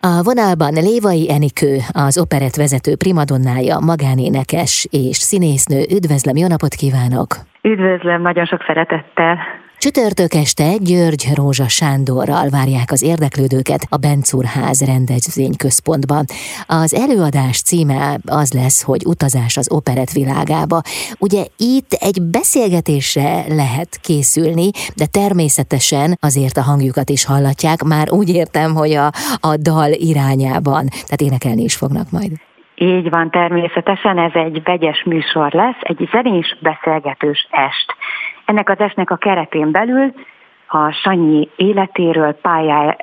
[0.00, 5.80] A vonalban Lévai Enikő, az operett vezető primadonnája, magánénekes és színésznő.
[5.96, 7.28] Üdvözlöm, jó napot kívánok!
[7.62, 9.38] Üdvözlöm, nagyon sok szeretettel!
[9.84, 16.24] Csütörtök este György Rózsa Sándorral várják az érdeklődőket a Bencurház rendezvényközpontban.
[16.66, 20.78] Az előadás címe az lesz, hogy utazás az operett világába.
[21.26, 21.42] Ugye
[21.74, 23.30] itt egy beszélgetésre
[23.60, 24.68] lehet készülni,
[25.00, 29.06] de természetesen azért a hangjukat is hallatják, már úgy értem, hogy a,
[29.50, 32.32] a dal irányában, tehát énekelni is fognak majd.
[32.74, 37.88] Így van, természetesen ez egy vegyes műsor lesz, egy zenés beszélgetős est.
[38.48, 40.12] Ennek az esnek a keretén belül
[40.68, 42.96] a Sanyi életéről, pályá,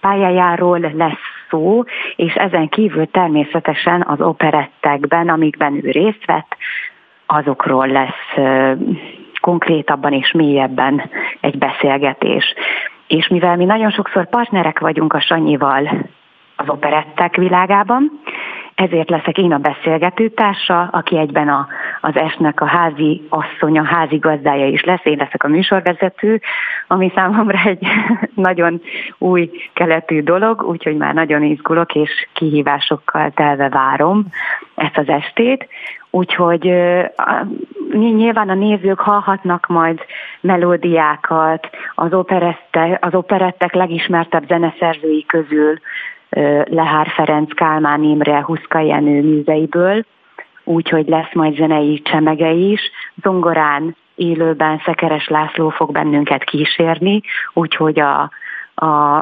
[0.00, 1.18] pályájáról lesz
[1.50, 1.82] szó,
[2.16, 6.56] és ezen kívül természetesen az operettekben, amikben ő részt vett,
[7.26, 8.46] azokról lesz
[9.40, 12.54] konkrétabban és mélyebben egy beszélgetés.
[13.06, 16.06] És mivel mi nagyon sokszor partnerek vagyunk a Sanyival
[16.56, 18.20] az operettek világában,
[18.74, 21.66] ezért leszek én a beszélgetőtársa, aki egyben a,
[22.00, 26.40] az esnek a házi asszonya, házi gazdája is lesz, én leszek a műsorvezető,
[26.86, 27.86] ami számomra egy
[28.34, 28.80] nagyon
[29.18, 34.26] új keletű dolog, úgyhogy már nagyon izgulok, és kihívásokkal telve várom
[34.74, 35.68] ezt az estét.
[36.10, 36.62] Úgyhogy
[37.92, 40.00] nyilván a nézők hallhatnak majd
[40.40, 45.78] melódiákat, az, operette, az operettek legismertebb zeneszerzői közül
[46.64, 50.04] Lehár Ferenc, Kálmán Imre, Huszka Jenő műzeiből,
[50.66, 52.80] úgyhogy lesz majd zenei csemege is.
[53.22, 57.20] Zongorán élőben Szekeres László fog bennünket kísérni,
[57.52, 58.30] úgyhogy a,
[58.74, 59.16] a,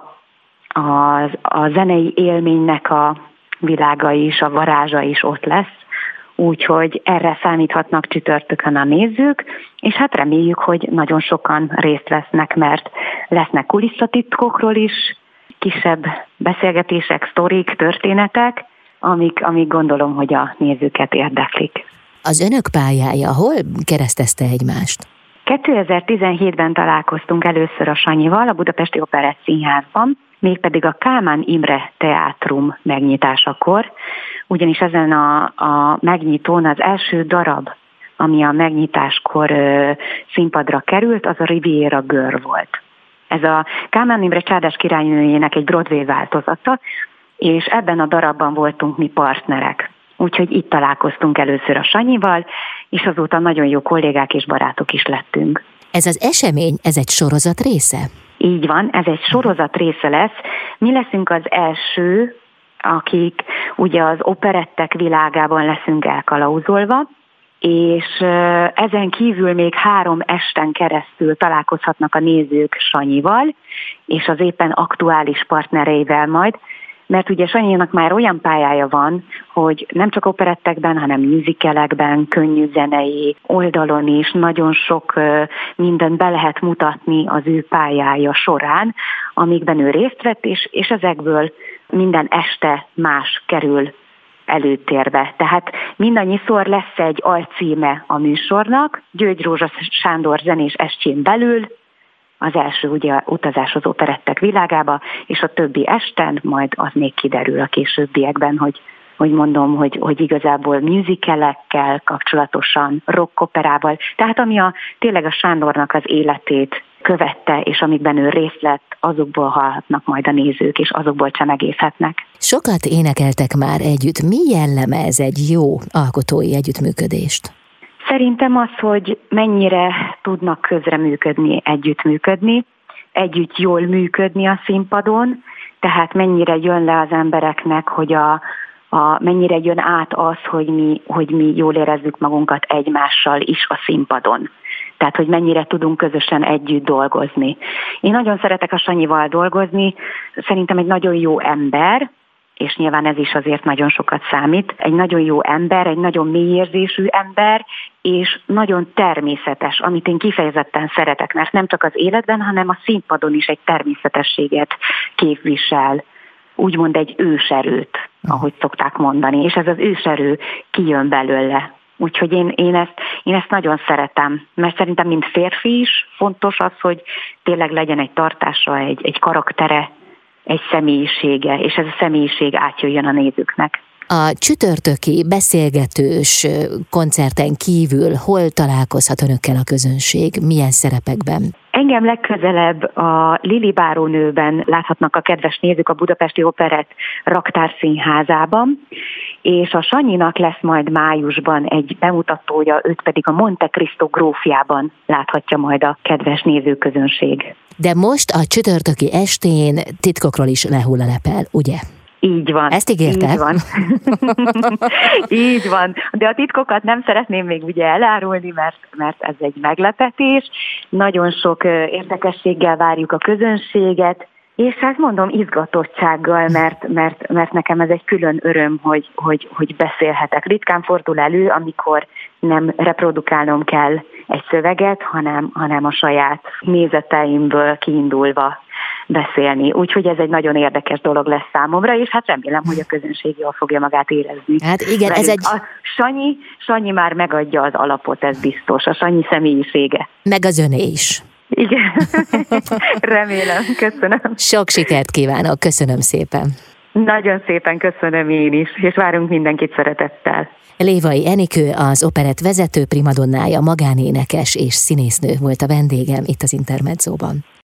[0.69, 3.17] a, a zenei élménynek a
[3.59, 5.77] világa is, a varázsa is ott lesz,
[6.34, 9.45] úgyhogy erre számíthatnak csütörtökön a nézők,
[9.81, 12.91] és hát reméljük, hogy nagyon sokan részt vesznek, mert
[13.29, 15.17] lesznek kulisszatitkokról is
[15.58, 18.64] kisebb beszélgetések, sztorik, történetek,
[19.05, 21.84] amik, amik gondolom, hogy a nézőket érdeklik.
[22.22, 25.06] Az önök pályája hol keresztezte egymást?
[25.45, 33.92] 2017-ben találkoztunk először a Sanyival a Budapesti Operett Színházban, mégpedig a Kálmán Imre Teátrum megnyitásakor,
[34.46, 37.68] ugyanis ezen a, a megnyitón az első darab,
[38.17, 39.90] ami a megnyitáskor ö,
[40.34, 42.80] színpadra került, az a Riviera Gör volt.
[43.29, 46.80] Ez a Kálmán Imre Csárdás királynőjének egy Broadway változata,
[47.44, 49.90] és ebben a darabban voltunk mi partnerek.
[50.16, 52.46] Úgyhogy itt találkoztunk először a Sanyival,
[52.88, 55.62] és azóta nagyon jó kollégák és barátok is lettünk.
[55.90, 57.98] Ez az esemény, ez egy sorozat része?
[58.38, 60.36] Így van, ez egy sorozat része lesz.
[60.78, 62.36] Mi leszünk az első,
[62.78, 63.42] akik
[63.76, 67.08] ugye az operettek világában leszünk elkalauzolva,
[67.58, 68.20] és
[68.74, 73.55] ezen kívül még három esten keresztül találkozhatnak a nézők Sanyival,
[74.06, 76.55] és az éppen aktuális partnereivel majd,
[77.14, 83.36] mert ugye Sanyinak már olyan pályája van, hogy nem csak operettekben, hanem musicalekben, könnyű zenei
[83.42, 85.20] oldalon is nagyon sok
[85.77, 88.95] mindent be lehet mutatni az ő pályája során,
[89.35, 91.53] amikben ő részt vett, és, és ezekből
[91.89, 93.95] minden este más kerül
[94.45, 95.35] előtérbe.
[95.36, 101.67] Tehát mindannyiszor lesz egy alcíme a műsornak, György Rózsa Sándor zenés estjén belül,
[102.44, 107.60] az első ugye utazás az operettek világába, és a többi esten majd az még kiderül
[107.60, 108.80] a későbbiekben, hogy
[109.16, 115.92] hogy mondom, hogy, hogy igazából musicalekkel kapcsolatosan, rock operával, tehát ami a, tényleg a Sándornak
[115.92, 121.30] az életét követte, és amikben ő részt lett, azokból hallhatnak majd a nézők, és azokból
[121.30, 122.26] csemegészhetnek.
[122.38, 124.22] Sokat énekeltek már együtt.
[124.22, 127.64] Mi jelleme ez egy jó alkotói együttműködést?
[128.14, 132.64] Szerintem az, hogy mennyire tudnak közreműködni, együttműködni,
[133.12, 135.43] együtt jól működni a színpadon,
[135.81, 138.41] tehát mennyire jön le az embereknek, hogy a,
[138.88, 143.81] a, mennyire jön át az, hogy mi, hogy mi jól érezzük magunkat egymással is a
[143.85, 144.50] színpadon.
[144.97, 147.56] Tehát, hogy mennyire tudunk közösen együtt dolgozni.
[148.00, 149.94] Én nagyon szeretek a Sanyival dolgozni,
[150.47, 152.11] szerintem egy nagyon jó ember,
[152.55, 154.75] és nyilván ez is azért nagyon sokat számít.
[154.77, 157.67] Egy nagyon jó ember, egy nagyon mélyérzésű ember,
[158.03, 163.35] és nagyon természetes, amit én kifejezetten szeretek, mert nem csak az életben, hanem a színpadon
[163.35, 164.77] is egy természetességet
[165.15, 166.05] képvisel,
[166.55, 170.39] úgymond egy őserőt, ahogy szokták mondani, és ez az őserő
[170.71, 171.73] kijön belőle.
[171.97, 176.81] Úgyhogy én, én, ezt, én ezt nagyon szeretem, mert szerintem, mint férfi is fontos az,
[176.81, 177.03] hogy
[177.43, 179.91] tényleg legyen egy tartása, egy, egy karaktere,
[180.44, 183.82] egy személyisége, és ez a személyiség átjöjjön a nézőknek.
[184.08, 186.46] A csütörtöki beszélgetős
[186.91, 190.31] koncerten kívül hol találkozhat önökkel a közönség?
[190.50, 191.43] Milyen szerepekben?
[191.70, 196.90] Engem legközelebb a Lili Bárónőben láthatnak a kedves nézők a Budapesti Operett
[197.25, 198.87] raktárszínházában,
[199.44, 205.58] és a Sanyinak lesz majd májusban egy bemutatója, őt pedig a Monte Cristo grófjában láthatja
[205.58, 207.55] majd a kedves nézőközönség.
[207.76, 211.76] De most a csütörtöki estén titkokról is lehull a lepel, ugye?
[212.20, 212.70] Így van.
[212.70, 213.32] Ezt ígérte?
[213.32, 213.56] Így van.
[215.49, 215.94] Így van.
[216.12, 220.50] De a titkokat nem szeretném még ugye elárulni, mert, mert ez egy meglepetés.
[220.88, 227.89] Nagyon sok érdekességgel várjuk a közönséget, és hát mondom izgatottsággal, mert, mert, mert nekem ez
[227.89, 230.45] egy külön öröm, hogy, hogy, hogy beszélhetek.
[230.45, 232.06] Ritkán fordul elő, amikor
[232.39, 233.95] nem reprodukálnom kell
[234.27, 238.62] egy szöveget, hanem, hanem a saját nézeteimből kiindulva
[239.06, 239.73] beszélni.
[239.73, 243.53] Úgyhogy ez egy nagyon érdekes dolog lesz számomra, és hát remélem, hogy a közönség jól
[243.53, 244.57] fogja magát érezni.
[244.65, 245.17] Hát igen, Velünk.
[245.17, 245.45] ez egy...
[245.45, 250.09] A Sanyi, Sanyi már megadja az alapot, ez biztos, a Sanyi személyisége.
[250.23, 251.23] Meg az öné is.
[251.55, 251.93] Igen,
[253.17, 254.21] remélem, köszönöm.
[254.37, 256.55] Sok sikert kívánok, köszönöm szépen.
[256.93, 260.49] Nagyon szépen köszönöm én is, és várunk mindenkit szeretettel.
[260.77, 267.45] Lévai Enikő, az operett vezető primadonnája, magánénekes és színésznő volt a vendégem itt az Intermedzóban.